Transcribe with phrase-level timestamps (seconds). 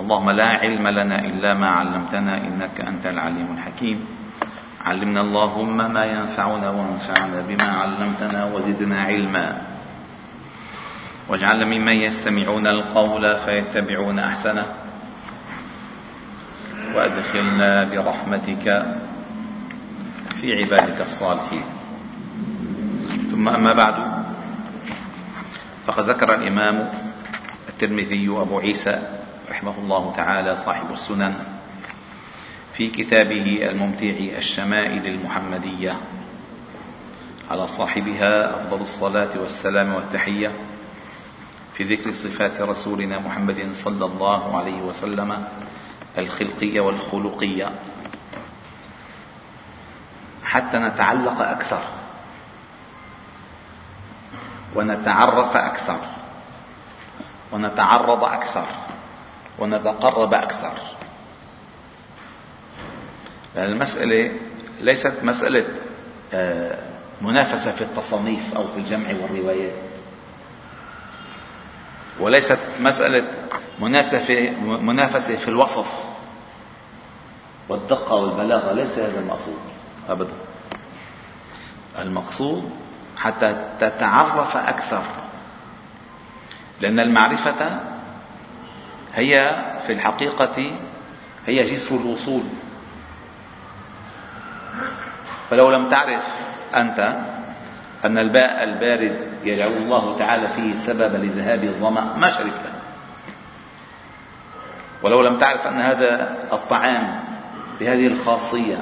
[0.00, 3.98] اللهم لا علم لنا إلا ما علمتنا إنك أنت العليم الحكيم.
[4.80, 9.46] علمنا اللهم ما ينفعنا وانفعنا بما علمتنا وزدنا علما.
[11.28, 14.66] واجعلنا ممن يستمعون القول فيتبعون أحسنه.
[16.96, 18.66] وأدخلنا برحمتك
[20.40, 21.64] في عبادك الصالحين.
[23.30, 23.96] ثم أما بعد
[25.86, 26.88] فقد ذكر الإمام
[27.68, 29.19] الترمذي أبو عيسى
[29.50, 31.34] رحمه الله تعالى صاحب السنن
[32.74, 35.96] في كتابه الممتع الشمائل المحمدية
[37.50, 40.50] على صاحبها أفضل الصلاة والسلام والتحية
[41.74, 45.44] في ذكر صفات رسولنا محمد صلى الله عليه وسلم
[46.18, 47.70] الخلقية والخلقية.
[50.44, 51.82] حتى نتعلق أكثر
[54.74, 55.98] ونتعرف أكثر
[57.52, 58.66] ونتعرض أكثر.
[59.58, 60.72] ونتقرب أكثر.
[63.54, 64.32] لأن المسألة
[64.80, 65.64] ليست مسألة
[66.34, 66.78] آه،
[67.22, 69.72] منافسة في التصانيف أو في الجمع والروايات.
[72.20, 73.24] وليست مسألة
[73.80, 75.86] منافسة منافسة في الوصف
[77.68, 78.72] والدقة والبلاغة.
[78.72, 79.58] ليس هذا المقصود
[80.08, 80.32] أبدا.
[81.98, 82.70] المقصود
[83.16, 85.02] حتى تتعرف أكثر.
[86.80, 87.80] لأن المعرفة
[89.14, 90.72] هي في الحقيقة
[91.46, 92.42] هي جسر الوصول.
[95.50, 96.24] فلو لم تعرف
[96.74, 97.16] أنت
[98.04, 102.72] أن الماء البارد يجعل الله تعالى فيه سببا لذهاب الظمأ ما شربته
[105.02, 107.20] ولو لم تعرف أن هذا الطعام
[107.80, 108.76] بهذه الخاصية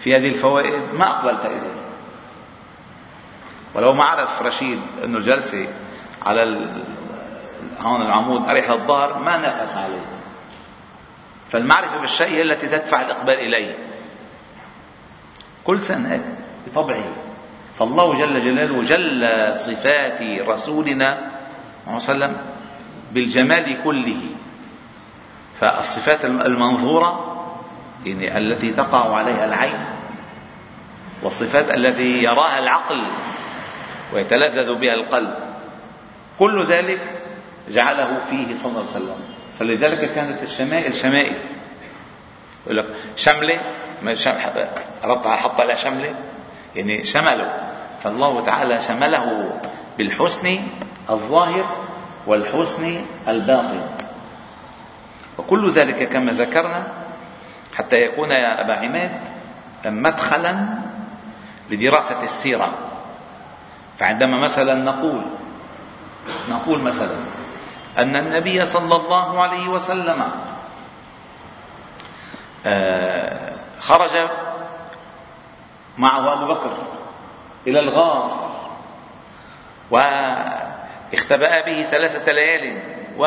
[0.00, 1.74] في هذه الفوائد ما أقبلت إليه.
[3.74, 5.66] ولو ما عرف رشيد أنه الجلسة
[6.22, 6.42] على
[7.80, 10.06] هون العمود أريح الظهر ما نافس عليه.
[11.52, 13.74] فالمعرفة بالشيء هي التي تدفع الإقبال إليه.
[15.64, 17.04] كل سنة بطبعه.
[17.78, 21.30] فالله جل جلاله جل صفات رسولنا
[21.98, 22.36] صلى الله عليه وسلم
[23.12, 24.20] بالجمال كله.
[25.60, 27.30] فالصفات المنظورة
[28.06, 29.84] يعني التي تقع عليها العين
[31.22, 33.02] والصفات التي يراها العقل
[34.12, 35.34] ويتلذذ بها القلب.
[36.38, 37.23] كل ذلك
[37.68, 39.20] جعله فيه صلى الله عليه وسلم.
[39.58, 40.96] فلذلك كانت الشمائل.
[40.96, 41.36] شمائل
[42.66, 42.86] يقول لك
[43.16, 43.60] شملة
[45.04, 46.14] ربطها حط لها شملة.
[46.76, 47.52] يعني شمله.
[48.04, 49.60] فالله تعالى شمله
[49.98, 50.58] بالحسن
[51.10, 51.64] الظاهر
[52.26, 52.96] والحسن
[53.28, 53.80] الباطن.
[55.38, 56.86] وكل ذلك كما ذكرنا
[57.74, 59.20] حتى يكون يا أبا عماد
[59.86, 60.66] مدخلا
[61.70, 62.72] لدراسة السيرة.
[63.98, 65.22] فعندما مثلا نقول
[66.50, 67.16] نقول مثلا
[67.98, 70.24] أن النبي صلى الله عليه وسلم
[72.66, 74.28] آه، خرج
[75.98, 76.76] معه أبو بكر
[77.66, 78.50] إلى الغار
[79.90, 82.78] واختبأ به ثلاثة ليال
[83.18, 83.26] و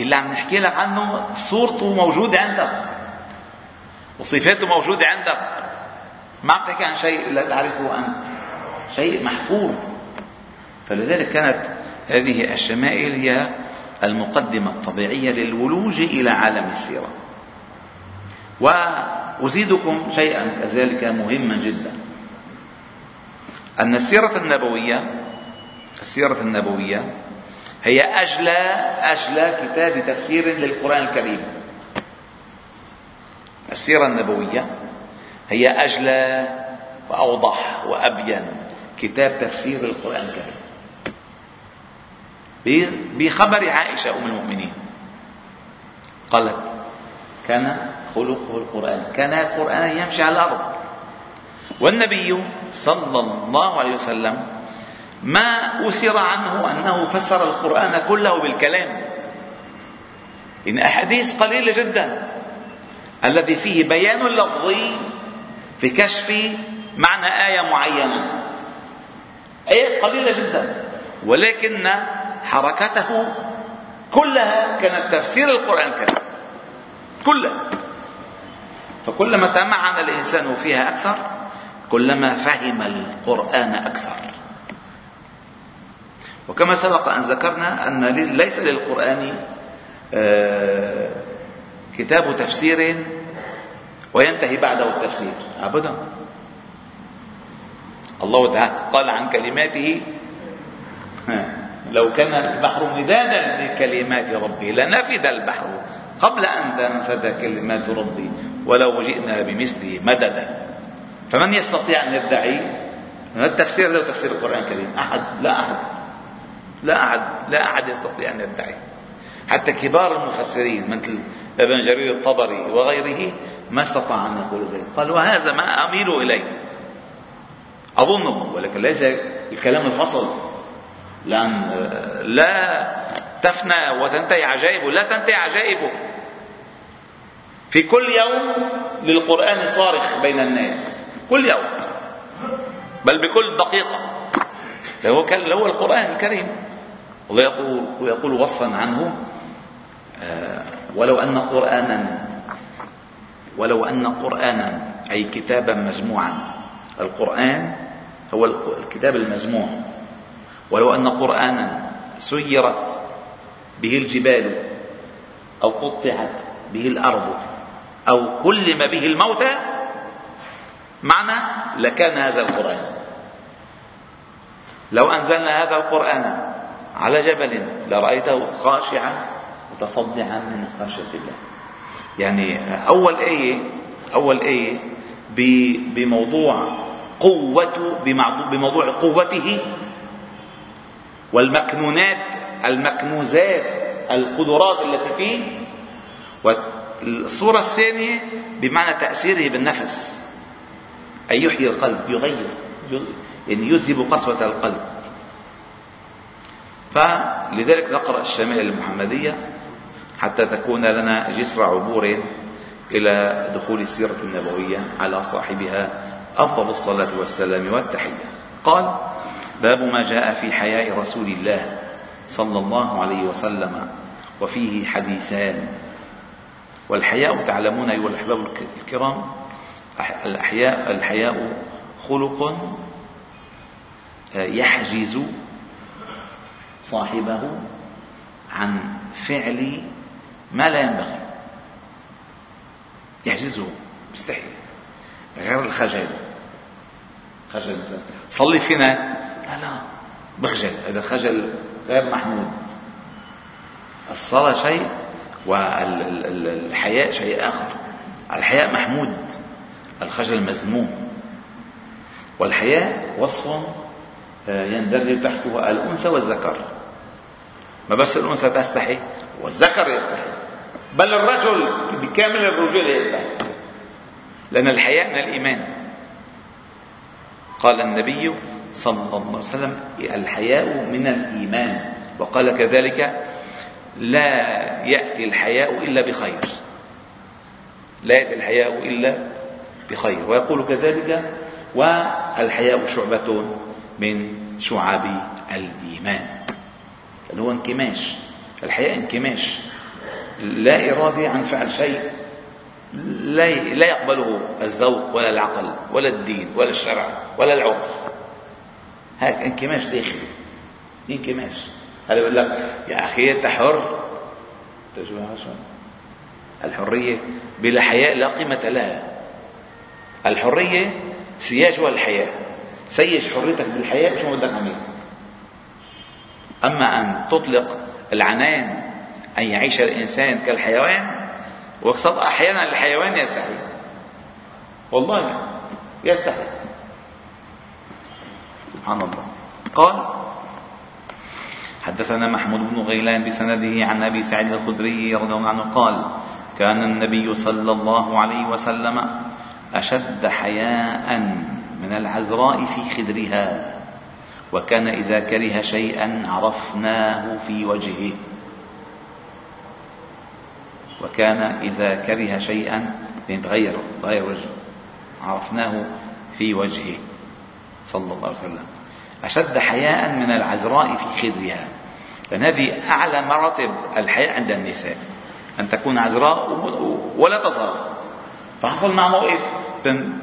[0.00, 2.70] اللي عم نحكي لك عنه صورته موجودة عندك
[4.18, 5.38] وصفاته موجودة عندك.
[6.44, 8.16] ما عم تحكي عن شيء لا تعرفه أنت
[8.96, 9.74] شيء محفوظ.
[10.88, 11.66] فلذلك كانت
[12.08, 13.48] هذه الشمائل هي
[14.04, 17.08] المقدمة الطبيعية للولوج إلى عالم السيرة.
[18.60, 21.92] وأزيدكم شيئا كذلك مهما جدا.
[23.80, 25.04] أن السيرة النبوية
[26.00, 27.04] السيرة النبوية
[27.84, 28.58] هي أجلى
[29.02, 31.40] أجلى كتاب تفسير للقرآن الكريم.
[33.72, 34.66] السيرة النبوية
[35.50, 36.48] هي أجلى
[37.08, 38.42] وأوضح وأبين
[38.98, 40.59] كتاب تفسير القرآن الكريم.
[43.18, 44.72] بخبر عائشة أم المؤمنين.
[46.30, 46.56] قالت
[47.48, 47.76] كان
[48.14, 50.60] خلقه القرآن كان القرآن يمشي على الأرض.
[51.80, 54.46] والنبي صلى الله عليه وسلم
[55.22, 59.00] ما أثر عنه أنه فسر القرآن كله بالكلام.
[60.68, 62.28] إن أحاديث قليلة جدا
[63.24, 64.96] الذي فيه بيان لفظي
[65.80, 66.56] في كشف
[66.96, 68.42] معنى آية معينة.
[69.72, 70.84] آيات قليلة جدا
[71.26, 71.90] ولكن
[72.44, 73.26] حركته
[74.14, 76.18] كلها كانت تفسير القرآن الكريم.
[77.26, 77.60] كلها.
[79.06, 81.16] فكلما تمعن الإنسان فيها أكثر
[81.90, 84.16] كلما فهم القرآن أكثر.
[86.48, 88.04] وكما سبق أن ذكرنا أن
[88.36, 89.34] ليس للقرآن
[90.14, 91.10] آه،
[91.98, 92.96] كتاب تفسير
[94.14, 95.32] وينتهي بعده التفسير.
[95.62, 95.94] أبدا.
[98.22, 100.00] الله تعالى قال عن كلماته.
[101.90, 105.66] لو كان البحر مدادا لكلمات ربه لنفد البحر
[106.20, 108.30] قبل أن تنفذ كلمات ربي
[108.66, 110.66] ولو جئنا بمثله مددا
[111.30, 112.60] فمن يستطيع أن يدعي؟
[113.36, 114.92] من التفسير له تفسير القرآن الكريم.
[114.98, 115.20] أحد.
[115.42, 115.76] لا أحد.
[116.82, 117.20] لا أحد.
[117.48, 118.74] لا أحد يستطيع أن يدعي.
[119.48, 121.18] حتى كبار المفسرين مثل
[121.60, 123.32] ابن جرير الطبري وغيره
[123.70, 124.84] ما استطاع أن يقول ذلك.
[124.96, 126.44] قال وهذا ما أميل إليه.
[127.98, 129.02] أظنه ولكن ليس
[129.52, 130.49] الكلام الفصل.
[131.26, 131.70] لأن
[132.24, 132.86] لا
[133.42, 135.90] تفنى وتنتهي عجائبه لا تنتهي عجائبه
[137.70, 138.70] في كل يوم
[139.02, 141.06] للقرآن صارخ بين الناس.
[141.30, 141.64] كل يوم.
[143.04, 143.98] بل بكل دقيقة.
[145.06, 146.48] هو هو القرآن الكريم.
[147.30, 149.14] الله يقول ويقول وصفا عنه
[150.22, 150.62] آه،
[150.96, 152.28] ولو أن قرآنا
[153.56, 156.34] ولو أن قرآنا أي كتابا مجموعا.
[157.00, 157.74] القرآن
[158.34, 158.44] هو
[158.78, 159.68] الكتاب المجموع.
[160.70, 163.00] ولو أن قرآنا سيرت
[163.82, 164.62] به الجبال
[165.62, 166.36] أو قطعت
[166.72, 167.34] به الأرض
[168.08, 169.56] أو كلم به الموتى
[171.02, 171.40] معنى
[171.78, 172.80] لكان هذا القرآن.
[174.92, 176.52] لو أنزلنا هذا القرآن
[176.96, 179.12] على جبل لرأيته خاشعا
[179.74, 181.36] متصدعا من خشية الله.
[182.18, 182.58] يعني
[182.88, 183.58] أول آية
[184.14, 184.78] أول آية
[185.94, 186.76] بموضوع
[187.20, 187.98] قوة
[188.50, 189.58] بموضوع قوته
[191.32, 192.26] والمكنونات
[192.64, 193.64] المكنوزات
[194.10, 195.42] القدرات التي فيه.
[196.44, 198.20] والصورة الثانية
[198.60, 200.26] بمعنى تأثيره بالنفس.
[201.30, 202.46] أي يحيي القلب يغير
[203.48, 204.80] يعني يذهب قسوة القلب.
[206.94, 209.36] فلذلك نقرأ الشمائل المحمدية
[210.18, 212.18] حتى تكون لنا جسر عبور
[212.90, 215.88] إلى دخول السيرة النبوية على صاحبها
[216.36, 218.24] أفضل الصلاة والسلام والتحية.
[218.64, 218.94] قال
[219.62, 221.78] باب ما جاء في حياء رسول الله
[222.28, 223.88] صلى الله عليه وسلم
[224.40, 225.68] وفيه حديثان.
[226.88, 228.46] والحياء تعلمون أيها الأحباب
[228.80, 229.32] الكرام
[230.24, 231.62] الأحياء الحياء
[232.08, 232.56] خلق
[234.34, 235.18] يحجز
[236.86, 237.40] صاحبه
[238.52, 238.78] عن
[239.14, 239.82] فعل
[240.52, 241.18] ما لا ينبغي.
[243.26, 243.66] يحجزه
[244.12, 244.42] مستحيل.
[245.38, 246.06] غير الخجل.
[247.52, 247.76] خجل.
[248.30, 249.19] صلي فينا.
[249.50, 249.80] لا لا.
[250.38, 250.70] بخجل.
[250.88, 251.50] هذا الخجل
[251.88, 252.50] غير محمود.
[254.10, 254.86] الصلاة شيء
[255.46, 257.66] والحياء شيء آخر.
[258.32, 259.16] الحياء محمود.
[260.02, 261.08] الخجل مذموم.
[262.38, 263.60] والحياء وصف
[264.48, 266.56] آه، يندرج تحته الأنثى والذكر.
[267.90, 268.98] ما بس الأنثى تستحي
[269.42, 270.30] والذكر يستحي.
[270.94, 273.24] بل الرجل بكامل الرجولة يستحي.
[274.52, 275.64] لأن الحياء من الإيمان.
[277.58, 278.34] قال النبي
[278.74, 281.92] صلى الله عليه وسلم الحياء من الإيمان.
[282.18, 283.24] وقال كذلك
[283.98, 284.28] لا
[284.84, 286.40] يأتي الحياء إلا بخير.
[288.04, 289.18] لا يأتي الحياء إلا
[289.90, 290.18] بخير.
[290.28, 291.32] ويقول كذلك
[291.74, 293.44] والحياء شعبة
[293.98, 295.04] من شعب
[295.54, 296.26] الإيمان.
[297.30, 298.16] اللي هو انكماش.
[298.62, 299.58] الحياء انكماش.
[300.40, 302.00] لا إرادة عن فعل شيء.
[303.22, 307.08] لا لا يقبله الذوق ولا العقل ولا الدين ولا الشرع
[307.38, 308.09] ولا العرف.
[309.20, 310.28] هيك انكماش داخلي.
[311.10, 311.66] انكماش
[312.08, 314.00] هذا بيقول لك يا أخي أنت حر.
[316.64, 317.16] الحرية
[317.58, 319.02] بلا حياء لا قيمة لها.
[320.26, 320.92] الحرية
[321.38, 322.28] سياجها الحياء؟
[322.88, 324.76] سيج حريتك بالحياء شو بدك عميل
[326.64, 327.78] أما أن تطلق
[328.12, 328.82] العنان
[329.38, 331.10] أن يعيش الإنسان كالحيوان
[331.82, 333.54] وقصد أحيانا الحيوان يستحي.
[334.92, 335.40] والله
[336.04, 336.59] يستحي.
[338.80, 339.24] سبحان الله.
[339.74, 339.96] قال
[341.82, 346.04] حدثنا محمود بن غيلان بسنده عن أبي سعيد الخدري رضي الله عنه قال
[346.58, 348.96] كان النبي صلى الله عليه وسلم
[349.74, 351.18] أشد حياء
[351.82, 353.74] من العذراء في خدرها
[354.52, 358.12] وكان إذا كره شيئا عرفناه في وجهه.
[361.04, 362.94] وكان إذا كره شيئا
[363.28, 364.54] يعني تغير تغير وجهه
[365.22, 365.84] عرفناه
[366.38, 367.09] في وجهه.
[367.92, 368.66] صلى الله عليه وسلم.
[369.24, 371.68] أشد حياء من العذراء في خدرها
[372.30, 374.96] لأن هذه أعلى مراتب الحياء عند النساء.
[375.60, 376.50] أن تكون عذراء
[377.16, 377.96] ولا تظهر.
[378.62, 379.40] فحصل مع موقف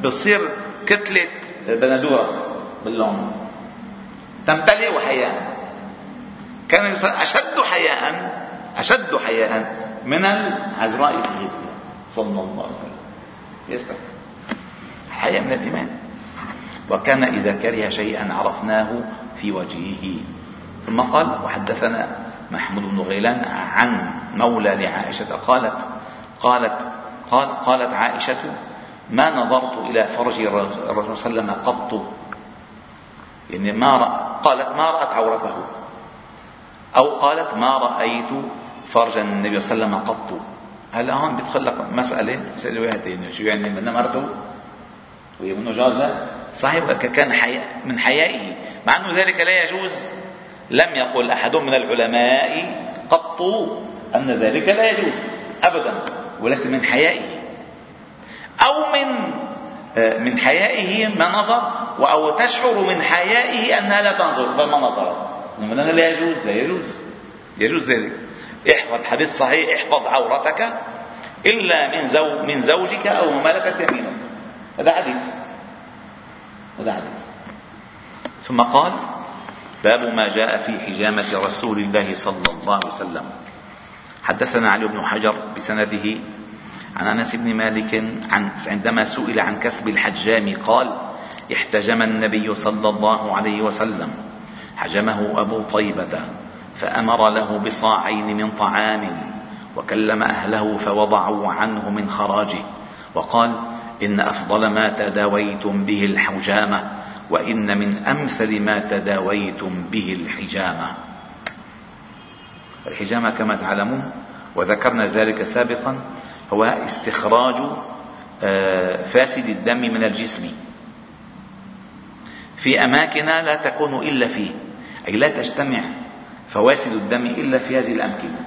[0.02, 0.50] بتصير
[0.86, 1.28] كتلة
[1.68, 2.30] بندورة
[2.86, 3.32] باللون.
[4.48, 5.58] تمتلئ حياء.
[6.70, 8.32] كان أشد حياء
[8.78, 11.76] أشد حياء من العذراء في خدرها
[12.16, 12.98] صلى الله عليه وسلم.
[13.70, 13.96] يستحق.
[15.12, 16.07] حياء من الإيمان.
[16.90, 18.88] وكان إذا كره شيئا عرفناه
[19.42, 20.20] في وجهه.
[20.86, 22.08] ثم قال وحدثنا
[22.52, 25.78] محمود بن غيلان عن مولى لعائشة قالت
[26.40, 26.92] قالت
[27.32, 28.44] قال قالت عائشة
[29.10, 32.02] ما نظرت إلى فرج الرسول صلى الله عليه وسلم قط.
[33.50, 34.08] يعني ما رأ
[34.44, 35.56] قالت ما رأت عورته.
[36.98, 38.30] أو قالت ما رأيت
[38.88, 40.40] فرج النبي صلى الله عليه وسلم قط.
[40.94, 44.24] هلا هون بيدخل لك مسألة تسأل واحد يعني شو يعني من مرته
[45.40, 47.60] وهي منه جازة صحيح كان حي...
[47.86, 48.56] من حيائه
[48.88, 50.10] مع أنه ذلك لا يجوز.
[50.70, 52.76] لم يقل أحد من العلماء
[53.10, 53.42] قط
[54.16, 55.16] أن ذلك لا يجوز
[55.64, 55.94] أبدا
[56.42, 57.22] ولكن من حيائه.
[58.66, 59.32] أو من
[59.98, 61.72] آه، من حيائه ما نظر
[62.10, 65.28] أو تشعر من حيائه أنها لا تنظر فما نظر؟
[65.92, 66.96] لا يجوز لا يجوز
[67.58, 68.12] يجوز ذلك.
[68.72, 70.74] احفظ حديث صحيح احفظ عورتك
[71.46, 74.14] إلا من زو من زوجك أو ملكت يمينك
[74.80, 75.24] هذا حديث.
[76.80, 77.24] هذا حديث
[78.48, 78.94] ثم قال
[79.84, 83.26] باب ما جاء في حجامة رسول الله صلى الله عليه وسلم.
[84.24, 86.06] حدثنا علي بن حجر بسنده
[86.96, 87.94] عن أنس بن مالك
[88.32, 90.98] عن عندما سئل عن كسب الحجام قال
[91.54, 94.12] احتجم النبي صلى الله عليه وسلم.
[94.78, 96.20] حجمه أبو طيبة
[96.76, 99.32] فأمر له بصاعين من طعام
[99.76, 102.62] وكلم أهله فوضعوا عنه من خراجه
[103.14, 106.92] وقال إن أفضل ما تداويتم به الحجامة
[107.30, 110.88] وإن من أمثل ما تداويتم به الحجامة.
[112.88, 114.12] الحجامة كما تعلمون
[114.56, 116.00] وذكرنا ذلك سابقا
[116.54, 117.56] هو استخراج
[118.44, 120.52] آه، فاسد الدم من الجسم.
[122.58, 124.50] في أماكن لا تكون إلا فيه
[125.08, 125.82] أي لا تجتمع
[126.50, 128.47] فواسد الدم إلا في هذه الامكنه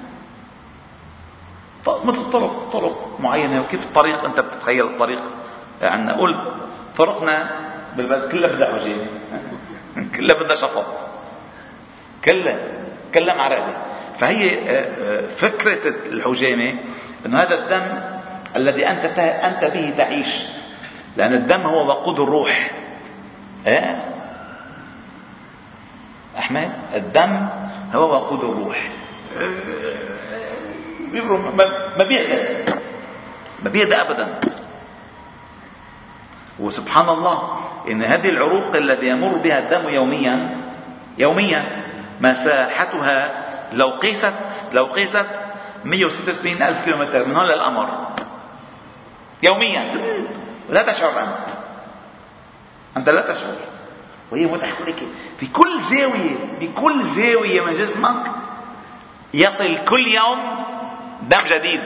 [1.89, 5.23] مثل طرق طرق معينة وكيف الطريق أنت بتتخيل الطريق.
[5.83, 6.45] عندنا قول
[6.99, 7.51] طرقنا
[7.97, 9.07] بالبلد كلها بدها عجين
[10.17, 10.87] كلها بدها شفط.
[12.25, 12.59] كلها
[13.15, 13.77] كلها معرقة.
[14.19, 16.79] فهي آه، آه، فكرة الحجامه
[17.27, 18.01] إنه هذا الدم
[18.57, 20.37] الذي أنت أنت به تعيش.
[21.17, 22.71] لأن الدم هو وقود الروح.
[23.67, 24.05] إيه؟
[26.39, 27.47] أحمد الدم
[27.95, 28.91] هو وقود الروح.
[31.99, 32.73] ما بيهدى
[33.63, 34.41] ما بيهدى ابدا.
[36.61, 40.57] وسبحان الله إن هذه العروق الذي يمر بها الدم يوميا
[41.19, 41.65] يوميا
[42.21, 44.35] مساحتها لو قيست
[44.73, 45.27] لو قيست
[45.85, 47.89] 186 ألف كيلومتر من هون للقمر.
[49.43, 49.93] يوميا.
[50.71, 51.47] لا تشعر أنت.
[52.97, 53.55] أنت لا تشعر.
[54.33, 55.03] وهي لك
[55.39, 58.27] في كل زاوية بكل زاوية من جسمك
[59.35, 60.39] يصل كل يوم
[61.31, 61.81] دم جديد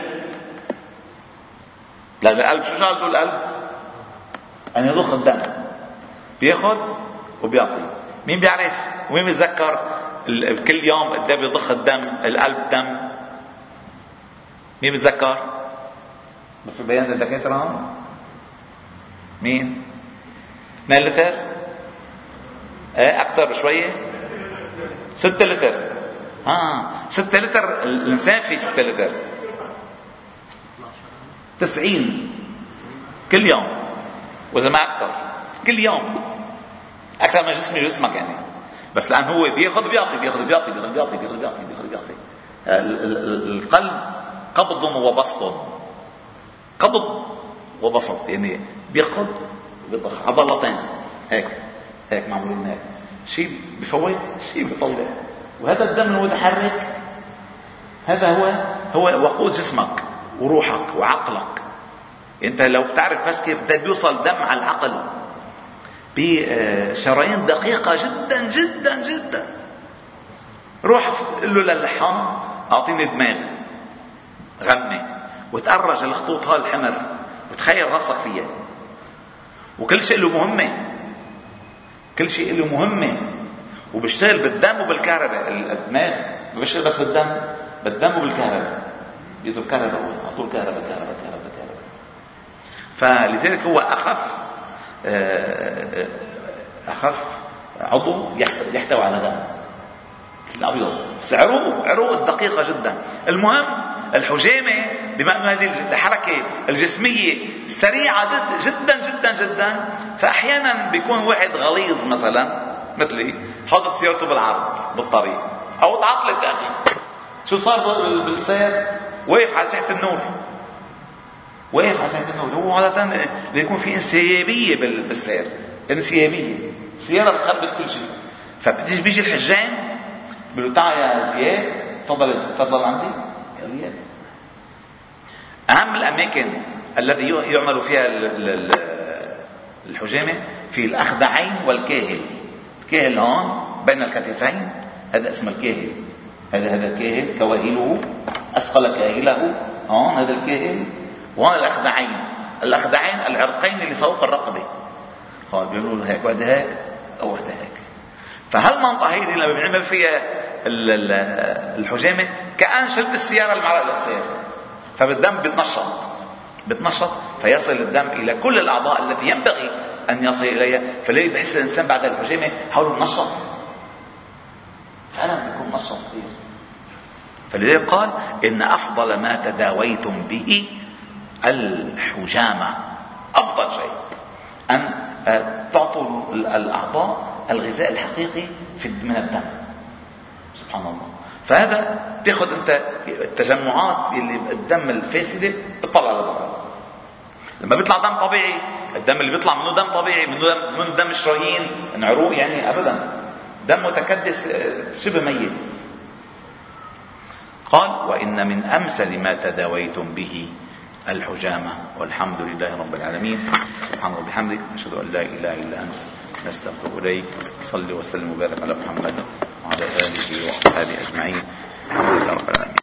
[2.22, 3.40] لأن القلب شو شغلته القلب؟
[4.76, 5.42] أن يضخ الدم
[6.40, 6.78] بياخذ
[7.42, 7.86] وبيعطي
[8.26, 8.72] مين بيعرف
[9.10, 9.78] ومين بيتذكر
[10.66, 12.96] كل يوم قد بيضخ الدم القلب دم
[14.82, 15.38] مين بتذكر؟
[16.76, 17.90] في بيان الدكاترة
[19.42, 19.82] مين؟
[20.84, 21.32] 2 لتر؟
[22.96, 23.96] إيه أكثر بشوية؟
[25.16, 25.74] 6 لتر
[26.46, 29.10] ها 6 لتر الإنسان في 6 لتر
[31.60, 32.30] 90
[33.32, 33.66] كل يوم.
[34.52, 35.10] وإذا ما أكثر.
[35.66, 36.20] كل يوم.
[37.20, 38.34] أكثر من جسمي وجسمك يعني.
[38.96, 42.14] بس لأن هو بيأخذ بيعطي بيأخذ بيعطي بيأخذ بيعطي بيأخذ بيعطي بيأخذ بيعطي
[42.66, 43.92] القلب
[44.54, 45.54] قبض وبسط
[46.78, 47.24] قبض
[47.82, 48.28] وبسط.
[48.28, 48.60] يعني
[48.92, 49.26] بيأخذ
[49.90, 50.76] بيضخ عضلتين.
[51.30, 51.48] هيك.
[52.10, 52.78] هيك معمولين هيك.
[53.26, 54.14] شيء بفوت
[54.52, 55.06] شيء بيطلع
[55.60, 56.86] وهذا الدم المتحرك
[58.06, 60.03] هذا هو هو وقود جسمك.
[60.40, 61.62] وروحك وعقلك.
[62.44, 64.92] انت لو بتعرف بس كيف ده بيوصل دم على العقل
[66.16, 69.46] بشرايين دقيقة جدا جدا جدا.
[70.84, 71.10] روح
[71.42, 72.38] قل له للحام
[72.72, 73.36] أعطيني دماغ.
[74.62, 75.00] غني.
[75.52, 76.94] وتأرج الخطوط هاي الحمر.
[77.52, 78.44] وتخيل راسك فيها.
[79.78, 80.86] وكل شيء له مهمة.
[82.18, 83.16] كل شيء له مهمة.
[83.94, 85.48] وبيشتغل بالدم وبالكهرباء.
[85.48, 86.14] الدماغ
[86.54, 87.36] ما بس بالدم
[87.84, 88.83] بالدم وبالكهرباء.
[89.44, 91.76] بيضرب كهرباء على طول كهرباء كهرباء كهرباء كهرباء.
[92.96, 94.34] فلذلك هو أخف
[95.06, 96.06] آه، آه،
[96.88, 97.24] أخف
[97.80, 98.28] عضو
[98.72, 99.36] يحتوي على دم
[100.58, 100.98] الأبيض.
[101.22, 102.94] بس عروق عروق دقيقة جدا.
[103.28, 103.64] المهم
[104.14, 104.84] الحجامة
[105.16, 106.32] بما هذه الحركة
[106.68, 108.28] الجسمية سريعة
[108.64, 109.88] جدا جدا جدا.
[110.18, 112.62] فاحيانا بيكون واحد غليظ مثلا
[112.98, 113.34] مثلي
[113.70, 115.40] حاطط سيارته بالعرض بالطريق
[115.82, 116.96] أو تعطلت أخي.
[117.50, 118.86] شو صار بالسير
[119.28, 120.20] واقف على ساحة النور.
[121.72, 122.64] واقف على ساحة النور.
[122.64, 125.44] هو عادة بيكون في انسيابية بالسير
[125.90, 126.56] انسيابية.
[126.98, 128.08] السياره بتخبط كل شيء.
[128.62, 129.68] فبتيجي بيجي الحجام.
[130.56, 131.72] بيقول له تعال يا زياد
[132.04, 133.06] تفضل تفضل عندي
[133.62, 133.94] زيادة
[135.70, 136.46] أهم الأماكن
[136.98, 138.06] الذي يعمل فيها
[139.86, 140.32] الحجامة
[140.72, 142.20] في الأخدعين والكاهل.
[142.84, 144.68] الكاهل هون بين الكتفين.
[145.14, 145.88] هذا اسمه الكاهل.
[146.54, 148.00] هذا هذا الكاهل كواهله.
[148.56, 149.54] أسفل كاهله
[149.88, 150.84] هون هذا الكاهل.
[151.36, 152.24] وهون الأخدعين.
[152.62, 154.62] الأخدعين العرقين اللي فوق الرقبة.
[155.54, 156.66] هون بيقولوا هيك واحدة هيك
[157.20, 157.74] أو واحدة هيك.
[158.50, 160.22] فهالمنطقة هيدي لما بنعمل فيها
[161.76, 164.22] الحجامة؟ كأن شلت السيارة المعرقة للسير
[164.98, 166.04] فالدم بيتنشط
[166.66, 167.10] بيتنشط
[167.42, 169.70] فيصل الدم إلى كل الأعضاء التي ينبغي
[170.10, 170.80] أن يصل إليها.
[171.04, 173.26] فليه بحس الإنسان بعد الحجامة؟ حوله منشط.
[175.16, 175.98] فعلا بيكون منشط.
[177.54, 178.10] فلذلك قال
[178.44, 180.68] إن أفضل ما تداويتم به
[181.44, 182.74] الحجامة.
[183.34, 183.92] أفضل شيء.
[184.70, 184.90] أن
[185.72, 188.46] تعطوا الأعضاء الغذاء الحقيقي
[188.78, 189.44] في من الدم.
[190.54, 191.08] سبحان الله.
[191.46, 196.64] فهذا تاخذ أنت التجمعات اللي الدم الفاسدة بتطلع لبرا
[197.60, 198.54] لما بيطلع دم طبيعي
[198.96, 201.66] الدم اللي بيطلع منه دم طبيعي منه دم, منه دم شرايين
[202.04, 203.22] عروق يعني ابدا.
[203.68, 204.48] دم متكدس
[205.04, 205.73] شبه ميت.
[207.70, 210.48] قال وإن من أمثل ما تداويتم به
[211.08, 211.72] الحجامة.
[211.98, 213.38] والحمد لله رب العالمين.
[213.92, 215.98] سبحان الله وبحمدك أشهد أن لا إله إلا أنت.
[216.48, 217.24] نستغفر اليك
[217.64, 219.14] صل وسلم وبارك على محمد
[219.64, 221.42] وعلى آله وأصحابه أجمعين.
[221.90, 222.64] الحمد لله رب العالمين.